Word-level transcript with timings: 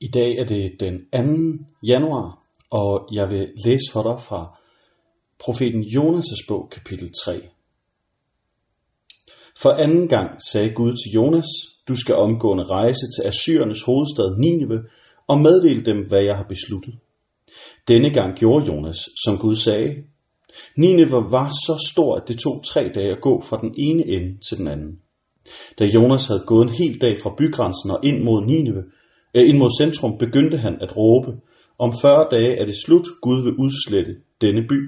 I 0.00 0.08
dag 0.08 0.38
er 0.38 0.44
det 0.44 0.80
den 0.80 0.94
2. 1.58 1.64
januar, 1.86 2.42
og 2.70 3.08
jeg 3.12 3.28
vil 3.28 3.52
læse 3.64 3.92
for 3.92 4.02
dig 4.02 4.20
fra 4.20 4.58
profeten 5.38 5.82
Jonas' 5.82 6.46
bog, 6.48 6.68
kapitel 6.70 7.10
3. 7.24 7.32
For 9.62 9.70
anden 9.70 10.08
gang 10.08 10.42
sagde 10.42 10.74
Gud 10.74 10.92
til 10.92 11.12
Jonas, 11.14 11.46
du 11.88 11.94
skal 11.96 12.14
omgående 12.14 12.64
rejse 12.64 13.06
til 13.14 13.28
Assyrernes 13.28 13.82
hovedstad 13.82 14.36
Nineve 14.38 14.82
og 15.26 15.38
meddele 15.38 15.84
dem, 15.84 16.08
hvad 16.08 16.22
jeg 16.24 16.36
har 16.36 16.46
besluttet. 16.48 16.94
Denne 17.88 18.10
gang 18.10 18.38
gjorde 18.38 18.66
Jonas, 18.66 18.98
som 19.24 19.38
Gud 19.38 19.54
sagde. 19.54 19.96
Nineve 20.76 21.32
var 21.36 21.48
så 21.48 21.90
stor, 21.92 22.16
at 22.16 22.28
det 22.28 22.38
tog 22.38 22.64
tre 22.64 22.90
dage 22.94 23.12
at 23.12 23.22
gå 23.22 23.40
fra 23.40 23.56
den 23.60 23.74
ene 23.78 24.06
ende 24.06 24.38
til 24.48 24.58
den 24.58 24.68
anden. 24.68 25.00
Da 25.78 25.84
Jonas 25.84 26.26
havde 26.26 26.44
gået 26.46 26.62
en 26.62 26.74
hel 26.74 27.00
dag 27.00 27.18
fra 27.18 27.34
bygrænsen 27.38 27.90
og 27.90 28.00
ind 28.04 28.22
mod 28.24 28.46
Nineve, 28.46 28.82
ind 29.34 29.58
mod 29.58 29.70
centrum 29.80 30.18
begyndte 30.18 30.56
han 30.56 30.74
at 30.80 30.96
råbe, 30.96 31.30
om 31.78 31.92
40 32.02 32.28
dage 32.30 32.56
er 32.60 32.64
det 32.64 32.76
slut, 32.84 33.06
Gud 33.22 33.42
vil 33.42 33.54
udslette 33.64 34.12
denne 34.40 34.62
by. 34.70 34.80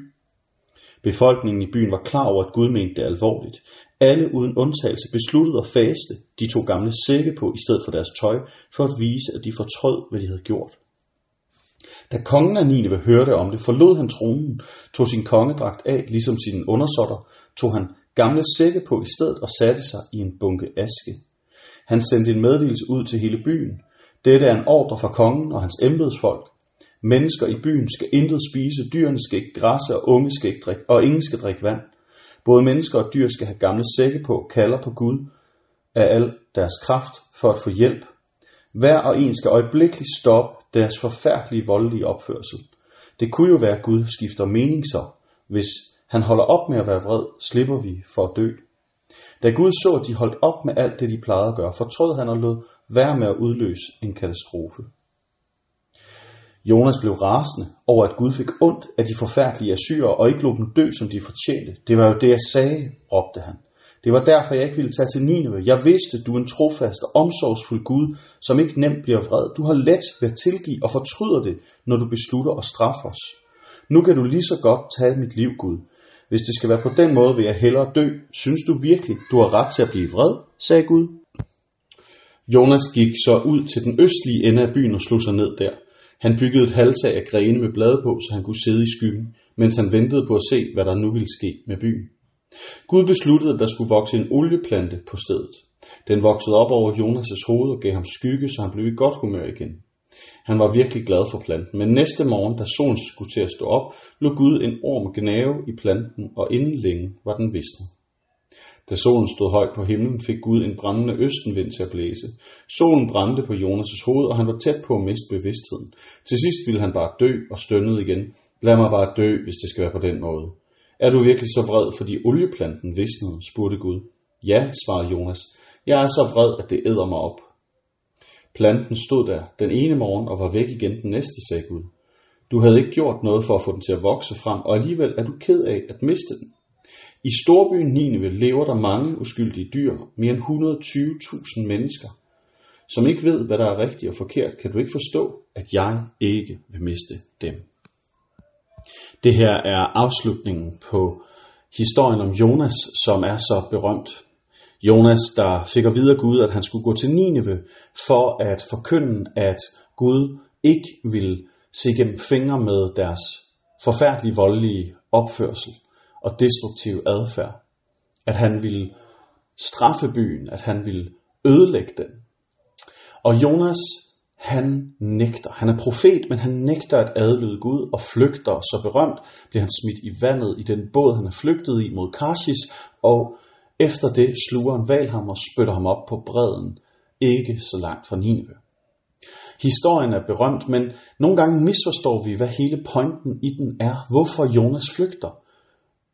Befolkningen 1.03 1.63
i 1.63 1.71
byen 1.73 1.91
var 1.91 2.03
klar 2.05 2.27
over, 2.33 2.45
at 2.45 2.53
Gud 2.53 2.69
mente 2.69 2.95
det 2.97 3.09
alvorligt. 3.13 3.59
Alle 4.01 4.35
uden 4.35 4.57
undtagelse 4.57 5.09
besluttede 5.13 5.59
at 5.63 5.67
faste. 5.67 6.15
De 6.41 6.47
tog 6.53 6.65
gamle 6.73 6.93
sække 7.07 7.33
på 7.41 7.47
i 7.57 7.61
stedet 7.65 7.83
for 7.85 7.93
deres 7.97 8.11
tøj, 8.21 8.37
for 8.77 8.85
at 8.85 8.95
vise, 9.05 9.29
at 9.35 9.45
de 9.45 9.53
fortrød, 9.61 9.99
hvad 10.11 10.21
de 10.21 10.27
havde 10.27 10.49
gjort. 10.51 10.73
Da 12.13 12.17
kongen 12.33 12.57
af 12.57 12.67
Nineve 12.67 12.99
hørte 12.99 13.35
om 13.35 13.51
det, 13.51 13.61
forlod 13.61 13.97
han 13.97 14.09
tronen, 14.09 14.61
tog 14.97 15.07
sin 15.09 15.25
kongedragt 15.25 15.83
af, 15.87 16.05
ligesom 16.09 16.37
sine 16.45 16.69
undersåtter, 16.69 17.19
tog 17.61 17.71
han 17.77 17.87
gamle 18.15 18.43
sække 18.57 18.81
på 18.89 18.95
i 19.07 19.09
stedet 19.15 19.39
og 19.45 19.49
satte 19.59 19.83
sig 19.91 20.03
i 20.13 20.19
en 20.27 20.39
bunke 20.41 20.67
aske. 20.77 21.13
Han 21.87 22.01
sendte 22.01 22.31
en 22.33 22.41
meddelelse 22.41 22.85
ud 22.95 23.05
til 23.05 23.19
hele 23.19 23.39
byen. 23.45 23.81
Dette 24.25 24.47
er 24.47 24.55
en 24.55 24.69
ordre 24.69 24.99
fra 24.99 25.09
kongen 25.09 25.53
og 25.53 25.61
hans 25.61 25.77
embedsfolk. 25.83 26.47
Mennesker 27.03 27.47
i 27.47 27.61
byen 27.63 27.89
skal 27.97 28.09
intet 28.13 28.41
spise, 28.51 28.91
dyrene 28.93 29.19
skal 29.29 29.39
ikke 29.39 29.61
græsse, 29.61 29.97
og 29.97 30.09
unge 30.09 30.31
skal 30.31 30.51
ikke 30.51 30.65
drikke, 30.65 30.83
og 30.89 31.03
ingen 31.03 31.23
skal 31.23 31.39
drikke 31.39 31.63
vand. 31.63 31.81
Både 32.45 32.63
mennesker 32.63 32.99
og 32.99 33.15
dyr 33.15 33.29
skal 33.29 33.47
have 33.47 33.59
gamle 33.59 33.85
sække 33.97 34.23
på, 34.27 34.51
kalder 34.51 34.83
på 34.83 34.91
Gud 34.91 35.19
af 35.95 36.15
al 36.15 36.35
deres 36.55 36.73
kraft 36.83 37.15
for 37.35 37.49
at 37.53 37.59
få 37.59 37.71
hjælp. 37.71 38.05
Hver 38.73 38.99
og 38.99 39.21
en 39.23 39.35
skal 39.35 39.49
øjeblikkeligt 39.49 40.17
stoppe 40.19 40.65
deres 40.75 40.99
forfærdelige 40.99 41.67
voldelige 41.67 42.07
opførsel. 42.07 42.59
Det 43.21 43.33
kunne 43.33 43.51
jo 43.51 43.57
være, 43.57 43.77
at 43.77 43.83
Gud 43.83 44.05
skifter 44.07 44.47
mening 44.47 44.85
så. 44.87 45.03
Hvis 45.49 45.67
han 46.09 46.23
holder 46.23 46.45
op 46.45 46.69
med 46.69 46.79
at 46.79 46.87
være 46.87 47.03
vred, 47.05 47.25
slipper 47.41 47.79
vi 47.83 48.03
for 48.15 48.25
at 48.27 48.37
dø. 48.37 48.49
Da 49.43 49.51
Gud 49.51 49.73
så, 49.73 50.01
at 50.01 50.07
de 50.07 50.15
holdt 50.15 50.37
op 50.43 50.65
med 50.65 50.75
alt 50.77 51.01
det, 51.01 51.11
de 51.11 51.21
plejede 51.25 51.49
at 51.49 51.57
gøre, 51.57 51.73
fortrød 51.73 52.19
han 52.19 52.29
og 52.29 52.37
lod 52.37 52.63
være 52.95 53.19
med 53.19 53.27
at 53.27 53.37
udløse 53.37 53.87
en 54.03 54.13
katastrofe. 54.15 54.83
Jonas 56.65 56.99
blev 57.01 57.13
rasende 57.13 57.67
over, 57.87 58.07
at 58.07 58.17
Gud 58.17 58.33
fik 58.33 58.51
ondt 58.61 58.87
af 58.99 59.05
de 59.05 59.15
forfærdelige 59.15 59.73
assyrer 59.73 60.09
og 60.09 60.29
ikke 60.29 60.43
lod 60.43 60.57
dem 60.57 60.73
dø, 60.77 60.91
som 60.99 61.09
de 61.09 61.21
fortjente. 61.21 61.73
Det 61.89 61.97
var 61.99 62.07
jo 62.07 62.19
det, 62.21 62.29
jeg 62.29 62.43
sagde, 62.53 62.91
råbte 63.13 63.41
han. 63.41 63.57
Det 64.05 64.13
var 64.13 64.25
derfor, 64.25 64.55
jeg 64.55 64.65
ikke 64.65 64.77
ville 64.77 64.97
tage 64.97 65.09
til 65.13 65.23
Nineve. 65.23 65.63
Jeg 65.71 65.85
vidste, 65.85 66.23
du 66.27 66.35
er 66.35 66.39
en 66.39 66.53
trofast 66.55 67.01
og 67.05 67.11
omsorgsfuld 67.23 67.83
Gud, 67.85 68.17
som 68.41 68.61
ikke 68.61 68.81
nemt 68.81 69.03
bliver 69.03 69.21
vred. 69.29 69.45
Du 69.57 69.63
har 69.69 69.75
let 69.75 70.05
ved 70.21 70.31
at 70.31 70.39
tilgive 70.45 70.83
og 70.83 70.91
fortryder 70.91 71.41
det, 71.43 71.57
når 71.87 71.97
du 71.97 72.07
beslutter 72.09 72.53
at 72.61 72.65
straffe 72.65 73.05
os. 73.13 73.23
Nu 73.89 74.03
kan 74.03 74.15
du 74.17 74.25
lige 74.25 74.49
så 74.53 74.57
godt 74.63 74.83
tage 74.99 75.17
mit 75.17 75.37
liv, 75.37 75.51
Gud. 75.59 75.79
Hvis 76.29 76.41
det 76.41 76.55
skal 76.57 76.71
være 76.71 76.83
på 76.83 76.93
den 76.97 77.15
måde, 77.15 77.37
vil 77.37 77.45
jeg 77.45 77.55
hellere 77.55 77.93
dø. 77.95 78.07
Synes 78.43 78.63
du 78.69 78.73
virkelig, 78.91 79.17
du 79.31 79.37
har 79.43 79.55
ret 79.59 79.71
til 79.75 79.83
at 79.83 79.91
blive 79.91 80.09
vred, 80.15 80.33
sagde 80.69 80.83
Gud. 80.83 81.05
Jonas 82.55 82.85
gik 82.95 83.13
så 83.25 83.35
ud 83.53 83.61
til 83.71 83.85
den 83.85 83.95
østlige 84.05 84.45
ende 84.49 84.63
af 84.63 84.75
byen 84.75 84.95
og 84.95 85.01
slog 85.01 85.23
sig 85.23 85.35
ned 85.35 85.57
der. 85.57 85.71
Han 86.21 86.37
byggede 86.41 86.65
et 86.65 86.71
halvtag 86.81 87.13
af 87.17 87.25
grene 87.31 87.59
med 87.59 87.73
blade 87.75 88.01
på, 88.07 88.13
så 88.25 88.31
han 88.35 88.43
kunne 88.43 88.65
sidde 88.65 88.83
i 88.83 88.93
skyggen, 88.97 89.27
mens 89.57 89.77
han 89.77 89.93
ventede 89.93 90.25
på 90.29 90.35
at 90.35 90.47
se, 90.51 90.59
hvad 90.75 90.85
der 90.85 90.95
nu 90.95 91.13
ville 91.13 91.35
ske 91.39 91.51
med 91.67 91.77
byen. 91.85 92.07
Gud 92.91 93.05
besluttede, 93.07 93.55
at 93.55 93.61
der 93.61 93.67
skulle 93.67 93.95
vokse 93.97 94.17
en 94.17 94.29
olieplante 94.31 94.97
på 95.11 95.17
stedet. 95.17 95.55
Den 96.09 96.23
voksede 96.23 96.57
op 96.63 96.71
over 96.79 96.91
Jonas' 97.01 97.45
hoved 97.49 97.71
og 97.75 97.81
gav 97.81 97.93
ham 97.93 98.05
skygge, 98.05 98.49
så 98.49 98.63
han 98.63 98.71
blev 98.75 98.87
i 98.87 98.97
godt 99.03 99.17
humør 99.21 99.47
igen. 99.55 99.73
Han 100.45 100.59
var 100.59 100.73
virkelig 100.73 101.03
glad 101.07 101.25
for 101.31 101.39
planten, 101.47 101.79
men 101.79 101.89
næste 102.01 102.25
morgen, 102.25 102.59
da 102.59 102.65
solen 102.77 102.99
skulle 103.11 103.31
til 103.31 103.41
at 103.41 103.55
stå 103.57 103.65
op, 103.65 103.87
lå 104.21 104.29
Gud 104.35 104.55
en 104.67 104.75
orm 104.93 105.07
gnave 105.19 105.55
i 105.71 105.73
planten, 105.83 106.25
og 106.37 106.49
inden 106.51 106.75
længe 106.85 107.07
var 107.25 107.37
den 107.37 107.49
visnet. 107.55 107.87
Da 108.91 108.95
solen 108.97 109.29
stod 109.37 109.51
højt 109.57 109.75
på 109.75 109.83
himlen, 109.91 110.21
fik 110.21 110.41
Gud 110.47 110.61
en 110.65 110.77
brændende 110.81 111.15
østenvind 111.27 111.71
til 111.73 111.83
at 111.87 111.93
blæse. 111.95 112.27
Solen 112.79 113.07
brændte 113.13 113.43
på 113.49 113.55
Jonas' 113.65 114.05
hoved, 114.07 114.27
og 114.31 114.37
han 114.37 114.47
var 114.47 114.59
tæt 114.65 114.81
på 114.87 114.93
at 114.97 115.05
miste 115.09 115.29
bevidstheden. 115.35 115.89
Til 116.29 116.37
sidst 116.45 116.61
ville 116.67 116.81
han 116.85 116.93
bare 116.99 117.11
dø 117.23 117.31
og 117.53 117.59
stønnede 117.59 118.03
igen. 118.05 118.23
Lad 118.67 118.77
mig 118.77 118.91
bare 118.97 119.13
dø, 119.21 119.29
hvis 119.45 119.59
det 119.63 119.71
skal 119.71 119.83
være 119.85 119.97
på 119.99 120.05
den 120.09 120.17
måde. 120.21 120.47
Er 121.05 121.11
du 121.11 121.19
virkelig 121.31 121.51
så 121.57 121.63
vred, 121.71 121.87
fordi 121.99 122.15
olieplanten 122.29 122.91
visnede, 123.01 123.37
spurgte 123.51 123.79
Gud. 123.85 123.99
Ja, 124.51 124.61
svarede 124.83 125.11
Jonas. 125.15 125.41
Jeg 125.87 125.97
er 126.05 126.11
så 126.19 126.25
vred, 126.35 126.51
at 126.61 126.71
det 126.71 126.81
æder 126.91 127.07
mig 127.13 127.21
op. 127.29 127.39
Planten 128.55 128.97
stod 128.97 129.27
der 129.27 129.43
den 129.59 129.71
ene 129.71 129.97
morgen 129.97 130.29
og 130.29 130.39
var 130.39 130.51
væk 130.53 130.69
igen 130.71 131.03
den 131.03 131.11
næste, 131.11 131.39
sagde 131.49 131.65
Gud. 131.71 131.83
Du 132.51 132.59
havde 132.59 132.79
ikke 132.79 132.91
gjort 132.91 133.23
noget 133.23 133.45
for 133.45 133.55
at 133.55 133.63
få 133.63 133.73
den 133.73 133.81
til 133.81 133.93
at 133.93 134.03
vokse 134.03 134.35
frem, 134.35 134.61
og 134.61 134.77
alligevel 134.77 135.15
er 135.19 135.25
du 135.25 135.33
ked 135.41 135.61
af 135.65 135.81
at 135.89 136.03
miste 136.03 136.35
den. 136.41 136.49
I 137.25 137.31
storbyen 137.45 137.93
Nineve 137.93 138.31
lever 138.31 138.65
der 138.65 138.75
mange 138.75 139.19
uskyldige 139.21 139.71
dyr, 139.75 139.93
mere 140.17 140.35
end 140.35 140.43
120.000 140.43 141.67
mennesker. 141.67 142.09
Som 142.89 143.07
ikke 143.07 143.23
ved, 143.23 143.47
hvad 143.47 143.59
der 143.59 143.65
er 143.65 143.79
rigtigt 143.79 144.11
og 144.11 144.17
forkert, 144.17 144.59
kan 144.59 144.73
du 144.73 144.79
ikke 144.79 144.93
forstå, 144.93 145.43
at 145.55 145.73
jeg 145.73 146.05
ikke 146.21 146.59
vil 146.69 146.83
miste 146.83 147.15
dem. 147.41 147.55
Det 149.25 149.35
her 149.35 149.55
er 149.65 149.83
afslutningen 150.05 150.79
på 150.91 151.23
historien 151.79 152.21
om 152.21 152.31
Jonas, 152.31 152.75
som 153.05 153.23
er 153.23 153.37
så 153.37 153.63
berømt. 153.71 154.11
Jonas, 154.83 155.21
der 155.37 155.65
fik 155.75 155.85
at 155.85 155.95
vide 155.95 156.13
af 156.13 156.19
Gud, 156.19 156.41
at 156.41 156.51
han 156.51 156.63
skulle 156.63 156.85
gå 156.85 156.93
til 156.93 157.11
Nineve 157.11 157.63
for 158.07 158.43
at 158.43 158.67
forkynde, 158.71 159.31
at 159.37 159.59
Gud 159.97 160.39
ikke 160.63 160.89
ville 161.13 161.45
se 161.73 161.89
gennem 161.97 162.19
fingre 162.19 162.61
med 162.61 162.95
deres 162.97 163.21
forfærdelige 163.85 164.37
voldelige 164.37 164.95
opførsel 165.13 165.73
og 166.23 166.41
destruktiv 166.41 167.03
adfærd. 167.07 167.63
At 168.27 168.37
han 168.37 168.63
ville 168.63 168.91
straffe 169.59 170.09
byen, 170.15 170.49
at 170.51 170.61
han 170.61 170.87
ville 170.87 171.11
ødelægge 171.45 171.93
den. 171.97 172.07
Og 173.25 173.43
Jonas, 173.43 173.77
han 174.37 174.95
nægter. 175.01 175.51
Han 175.53 175.69
er 175.69 175.77
profet, 175.79 176.23
men 176.29 176.39
han 176.39 176.53
nægter 176.53 176.99
at 176.99 177.13
adlyde 177.17 177.61
Gud 177.61 177.91
og 177.93 178.01
flygter. 178.01 178.61
Så 178.61 178.81
berømt 178.83 179.19
bliver 179.51 179.63
han 179.63 179.71
smidt 179.81 180.01
i 180.09 180.11
vandet 180.23 180.55
i 180.59 180.63
den 180.63 180.81
båd, 180.93 181.17
han 181.17 181.27
er 181.27 181.31
flygtet 181.31 181.83
i 181.83 181.95
mod 181.95 182.13
Karsis, 182.13 182.63
og 183.03 183.37
efter 183.79 184.13
det 184.13 184.35
sluger 184.51 184.75
en 184.77 184.89
val 184.89 185.09
ham 185.09 185.29
og 185.29 185.37
spytter 185.37 185.73
ham 185.73 185.87
op 185.87 186.07
på 186.09 186.23
bredden, 186.27 186.79
ikke 187.21 187.61
så 187.61 187.79
langt 187.83 188.07
fra 188.07 188.17
Nineve. 188.17 188.55
Historien 189.63 190.13
er 190.13 190.27
berømt, 190.27 190.69
men 190.69 190.83
nogle 191.19 191.37
gange 191.37 191.65
misforstår 191.65 192.25
vi, 192.25 192.35
hvad 192.35 192.49
hele 192.49 192.85
pointen 192.93 193.33
i 193.43 193.51
den 193.59 193.77
er. 193.81 193.95
Hvorfor 194.11 194.53
Jonas 194.57 194.91
flygter. 194.97 195.31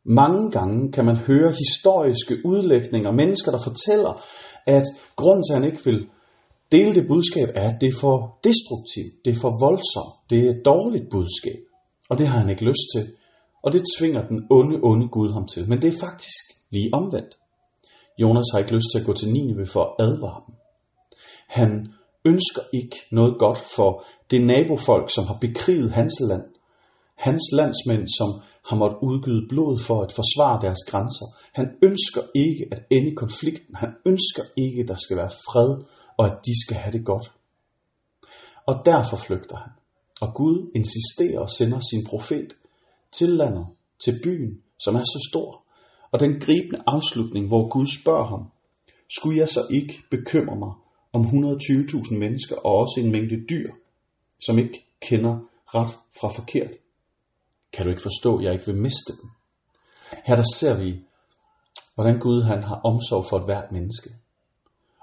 Mange 0.07 0.51
gange 0.51 0.91
kan 0.91 1.05
man 1.05 1.17
høre 1.17 1.51
historiske 1.51 2.35
udlægninger, 2.45 3.11
mennesker, 3.11 3.51
der 3.51 3.61
fortæller, 3.63 4.23
at 4.65 4.83
grunden 5.15 5.43
til, 5.43 5.53
at 5.53 5.59
han 5.59 5.71
ikke 5.71 5.85
vil 5.85 6.07
dele 6.71 6.95
det 6.95 7.07
budskab, 7.07 7.49
er, 7.55 7.69
at 7.69 7.81
det 7.81 7.87
er 7.87 7.99
for 7.99 8.39
destruktivt, 8.43 9.25
det 9.25 9.31
er 9.31 9.39
for 9.39 9.65
voldsomt, 9.65 10.13
det 10.29 10.39
er 10.45 10.49
et 10.49 10.61
dårligt 10.65 11.09
budskab. 11.11 11.59
Og 12.09 12.17
det 12.17 12.27
har 12.27 12.39
han 12.39 12.49
ikke 12.49 12.65
lyst 12.65 12.87
til. 12.95 13.03
Og 13.63 13.73
det 13.73 13.83
tvinger 13.97 14.27
den 14.27 14.39
onde, 14.49 14.79
onde 14.83 15.07
Gud 15.07 15.33
ham 15.33 15.47
til. 15.47 15.69
Men 15.69 15.81
det 15.81 15.87
er 15.93 15.99
faktisk 15.99 16.43
lige 16.71 16.93
omvendt. 16.93 17.37
Jonas 18.21 18.49
har 18.51 18.59
ikke 18.59 18.75
lyst 18.75 18.87
til 18.91 18.99
at 18.99 19.05
gå 19.05 19.13
til 19.13 19.33
Nineve 19.33 19.65
for 19.65 19.83
at 19.83 20.05
advare 20.05 20.41
dem. 20.47 20.55
Han 21.47 21.87
ønsker 22.25 22.61
ikke 22.73 22.97
noget 23.11 23.39
godt 23.39 23.57
for 23.57 24.03
det 24.31 24.41
nabofolk, 24.41 25.09
som 25.15 25.25
har 25.25 25.37
bekriget 25.41 25.91
hans 25.91 26.13
land. 26.29 26.45
Hans 27.15 27.43
landsmænd, 27.53 28.07
som 28.17 28.29
har 28.69 28.75
måttet 28.75 28.97
udgyde 29.01 29.47
blod 29.49 29.79
for 29.79 30.03
at 30.03 30.11
forsvare 30.11 30.61
deres 30.61 30.83
grænser. 30.87 31.25
Han 31.53 31.67
ønsker 31.83 32.21
ikke 32.35 32.67
at 32.71 32.85
ende 32.89 33.15
konflikten. 33.15 33.75
Han 33.75 33.89
ønsker 34.05 34.43
ikke, 34.57 34.81
at 34.81 34.87
der 34.87 34.95
skal 34.95 35.17
være 35.17 35.29
fred, 35.29 35.83
og 36.17 36.25
at 36.25 36.37
de 36.45 36.53
skal 36.65 36.77
have 36.77 36.97
det 36.97 37.05
godt. 37.05 37.31
Og 38.65 38.75
derfor 38.85 39.17
flygter 39.17 39.57
han. 39.57 39.71
Og 40.21 40.33
Gud 40.35 40.71
insisterer 40.75 41.39
og 41.39 41.49
sender 41.49 41.79
sin 41.79 42.05
profet 42.05 42.53
til 43.11 43.29
landet, 43.29 43.65
til 44.03 44.13
byen, 44.23 44.61
som 44.83 44.95
er 44.95 45.03
så 45.03 45.29
stor. 45.29 45.63
Og 46.11 46.19
den 46.19 46.39
gribende 46.39 46.83
afslutning, 46.87 47.47
hvor 47.47 47.69
Gud 47.69 47.87
spørger 48.01 48.27
ham, 48.27 48.43
skulle 49.09 49.39
jeg 49.39 49.49
så 49.49 49.61
ikke 49.69 50.03
bekymre 50.11 50.55
mig 50.55 50.73
om 51.13 51.21
120.000 51.21 52.17
mennesker 52.17 52.55
og 52.55 52.75
også 52.75 52.99
en 52.99 53.11
mængde 53.11 53.45
dyr, 53.49 53.71
som 54.45 54.59
ikke 54.59 54.85
kender 55.01 55.39
ret 55.65 55.93
fra 56.19 56.27
forkert? 56.27 56.71
Kan 57.77 57.85
du 57.85 57.89
ikke 57.89 58.01
forstå, 58.01 58.37
at 58.37 58.43
jeg 58.43 58.53
ikke 58.53 58.65
vil 58.65 58.81
miste 58.81 59.13
dem? 59.21 59.29
Her 60.25 60.35
der 60.35 60.43
ser 60.53 60.77
vi, 60.77 60.99
hvordan 61.95 62.19
Gud 62.19 62.41
han 62.41 62.63
har 62.63 62.81
omsorg 62.83 63.25
for 63.29 63.37
et 63.37 63.45
hvert 63.45 63.71
menneske. 63.71 64.09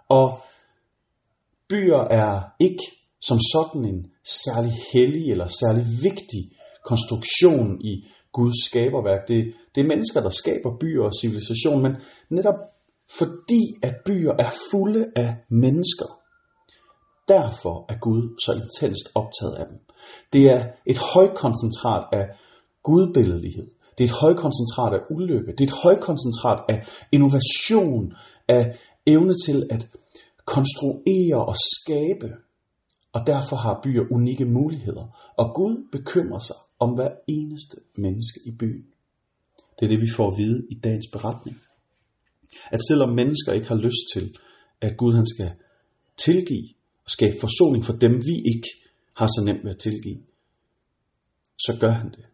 Og 0.09 0.38
byer 1.69 1.99
er 1.99 2.43
ikke 2.61 2.85
som 3.21 3.38
sådan 3.53 3.85
en 3.85 4.06
særlig 4.44 4.73
hellig 4.93 5.31
eller 5.31 5.47
særlig 5.47 5.85
vigtig 6.03 6.43
konstruktion 6.85 7.81
i 7.81 8.05
Guds 8.32 8.65
skaberværk. 8.65 9.29
Det, 9.29 9.55
det 9.75 9.81
er 9.81 9.87
mennesker, 9.87 10.21
der 10.21 10.31
skaber 10.31 10.79
byer 10.81 11.05
og 11.05 11.12
civilisation, 11.21 11.82
men 11.82 11.93
netop 12.31 12.59
fordi 13.19 13.62
at 13.82 13.94
byer 14.06 14.32
er 14.38 14.50
fulde 14.71 15.12
af 15.17 15.37
mennesker, 15.49 16.21
derfor 17.29 17.85
er 17.88 17.99
Gud 17.99 18.38
så 18.44 18.53
intenst 18.53 19.06
optaget 19.15 19.55
af 19.55 19.67
dem. 19.69 19.79
Det 20.32 20.44
er 20.44 20.61
et 20.87 20.99
højkoncentrat 20.99 22.05
af 22.12 22.26
gudbilledlighed. 22.84 23.66
Det 23.98 24.04
er 24.04 24.08
et 24.08 24.20
højkoncentrat 24.25 24.92
af 24.98 25.02
ulykke. 25.10 25.52
Det 25.52 25.60
er 25.60 25.72
et 25.72 25.81
højkoncentrat 25.82 26.60
af 26.69 26.78
innovation, 27.12 28.12
af 28.48 28.78
evne 29.06 29.34
til 29.46 29.66
at 29.70 29.88
konstruere 30.44 31.46
og 31.50 31.56
skabe. 31.75 32.28
Og 33.12 33.20
derfor 33.26 33.56
har 33.56 33.81
byer 33.84 34.04
unikke 34.10 34.44
muligheder. 34.44 35.34
Og 35.36 35.54
Gud 35.54 35.88
bekymrer 35.92 36.38
sig 36.38 36.56
om 36.78 36.90
hver 36.94 37.10
eneste 37.28 37.76
menneske 37.96 38.40
i 38.46 38.52
byen. 38.58 38.84
Det 39.76 39.84
er 39.84 39.88
det, 39.88 40.00
vi 40.00 40.10
får 40.16 40.26
at 40.30 40.38
vide 40.38 40.66
i 40.70 40.75
dagens 40.75 41.08
beretning. 41.12 41.56
At 42.70 42.80
selvom 42.88 43.08
mennesker 43.08 43.52
ikke 43.52 43.69
har 43.69 43.80
lyst 43.87 44.04
til, 44.14 44.37
at 44.80 44.96
Gud 44.96 45.14
han 45.14 45.26
skal 45.26 45.50
tilgive 46.16 46.69
og 47.04 47.10
skabe 47.10 47.37
forsoning 47.40 47.84
for 47.84 47.92
dem, 47.92 48.12
vi 48.12 48.37
ikke 48.54 48.69
har 49.16 49.26
så 49.26 49.42
nemt 49.46 49.64
ved 49.64 49.70
at 49.70 49.78
tilgive, 49.78 50.20
så 51.58 51.78
gør 51.80 51.90
han 51.90 52.10
det. 52.10 52.25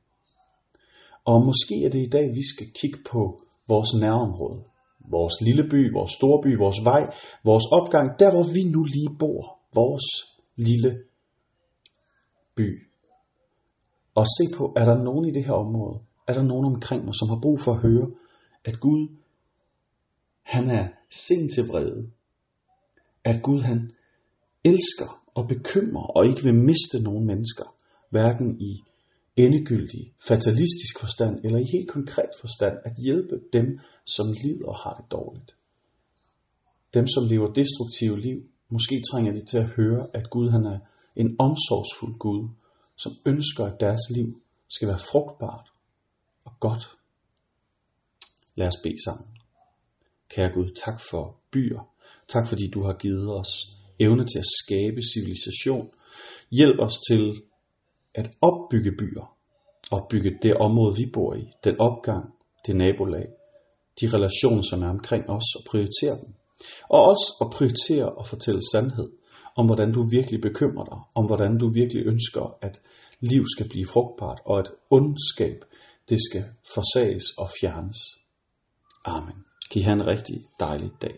Og 1.31 1.39
måske 1.47 1.75
er 1.87 1.91
det 1.91 2.03
i 2.07 2.11
dag, 2.17 2.27
vi 2.35 2.45
skal 2.53 2.67
kigge 2.81 2.99
på 3.11 3.23
vores 3.69 3.91
nærområde. 4.01 4.61
Vores 5.11 5.35
lille 5.47 5.65
by, 5.73 5.93
vores 5.93 6.13
store 6.19 6.43
by, 6.45 6.59
vores 6.59 6.81
vej, 6.85 7.03
vores 7.45 7.67
opgang, 7.79 8.19
der 8.19 8.31
hvor 8.31 8.47
vi 8.57 8.63
nu 8.75 8.83
lige 8.85 9.13
bor. 9.19 9.43
Vores 9.75 10.07
lille 10.57 10.91
by. 12.57 12.69
Og 14.15 14.27
se 14.37 14.45
på, 14.57 14.73
er 14.77 14.85
der 14.85 15.03
nogen 15.03 15.25
i 15.29 15.31
det 15.31 15.45
her 15.45 15.53
område, 15.53 15.99
er 16.29 16.35
der 16.35 16.43
nogen 16.43 16.67
omkring 16.75 17.05
mig, 17.05 17.15
som 17.15 17.29
har 17.29 17.41
brug 17.43 17.61
for 17.61 17.73
at 17.73 17.81
høre, 17.81 18.07
at 18.65 18.81
Gud, 18.81 19.09
han 20.43 20.71
er 20.71 20.89
sent 21.11 21.53
til 21.55 21.65
vrede. 21.69 22.11
At 23.25 23.43
Gud, 23.43 23.61
han 23.61 23.91
elsker 24.65 25.25
og 25.35 25.49
bekymrer 25.49 26.07
og 26.17 26.27
ikke 26.27 26.43
vil 26.43 26.55
miste 26.55 27.03
nogen 27.03 27.27
mennesker, 27.27 27.65
hverken 28.11 28.61
i 28.61 28.83
endegyldig, 29.45 30.13
fatalistisk 30.29 30.99
forstand 31.01 31.45
eller 31.45 31.59
i 31.59 31.65
helt 31.73 31.89
konkret 31.89 32.31
forstand 32.41 32.77
at 32.85 32.93
hjælpe 33.05 33.41
dem, 33.53 33.67
som 34.07 34.27
lider 34.43 34.67
og 34.67 34.77
har 34.77 34.95
det 35.01 35.11
dårligt. 35.11 35.57
Dem, 36.95 37.07
som 37.07 37.27
lever 37.27 37.53
destruktive 37.53 38.21
liv, 38.21 38.39
måske 38.69 39.03
trænger 39.11 39.33
de 39.33 39.45
til 39.45 39.59
at 39.59 39.67
høre, 39.67 40.07
at 40.15 40.31
Gud 40.31 40.51
han 40.51 40.65
er 40.65 40.79
en 41.17 41.37
omsorgsfuld 41.39 42.19
Gud, 42.19 42.49
som 42.97 43.13
ønsker, 43.27 43.65
at 43.65 43.81
deres 43.81 44.11
liv 44.17 44.43
skal 44.69 44.89
være 44.89 44.99
frugtbart 44.99 45.67
og 46.45 46.53
godt. 46.61 46.85
Lad 48.55 48.67
os 48.67 48.77
bede 48.83 49.05
sammen. 49.05 49.27
Kære 50.29 50.53
Gud, 50.55 50.69
tak 50.85 51.01
for 51.11 51.41
byer. 51.51 51.89
Tak 52.29 52.49
fordi 52.49 52.71
du 52.71 52.83
har 52.83 52.93
givet 52.93 53.31
os 53.41 53.53
evne 53.99 54.25
til 54.25 54.39
at 54.39 54.51
skabe 54.65 55.01
civilisation. 55.15 55.91
Hjælp 56.51 56.79
os 56.81 56.95
til 57.09 57.43
at 58.15 58.31
opbygge 58.43 58.93
byer, 58.99 59.37
opbygge 59.91 60.39
det 60.43 60.57
område, 60.57 60.97
vi 60.97 61.11
bor 61.13 61.35
i, 61.35 61.45
den 61.65 61.81
opgang, 61.81 62.25
det 62.67 62.77
nabolag, 62.77 63.27
de 64.01 64.07
relationer, 64.07 64.63
som 64.63 64.83
er 64.83 64.89
omkring 64.89 65.31
os, 65.31 65.55
og 65.59 65.63
prioritere 65.71 66.17
dem. 66.25 66.35
Og 66.89 67.01
også 67.03 67.27
at 67.41 67.51
prioritere 67.51 68.09
og 68.09 68.27
fortælle 68.27 68.61
sandhed 68.73 69.09
om, 69.57 69.67
hvordan 69.67 69.93
du 69.93 70.09
virkelig 70.11 70.41
bekymrer 70.41 70.85
dig, 70.85 70.99
om 71.15 71.27
hvordan 71.27 71.59
du 71.59 71.71
virkelig 71.75 72.07
ønsker, 72.07 72.59
at 72.63 72.81
liv 73.21 73.45
skal 73.55 73.69
blive 73.69 73.87
frugtbart, 73.87 74.41
og 74.45 74.59
at 74.59 74.71
ondskab, 74.91 75.65
det 76.09 76.19
skal 76.29 76.45
forsages 76.75 77.25
og 77.39 77.49
fjernes. 77.61 77.99
Amen. 79.05 79.45
Giv 79.71 79.83
have 79.83 79.93
en 79.93 80.07
rigtig 80.07 80.37
dejlig 80.61 80.91
dag. 81.03 81.17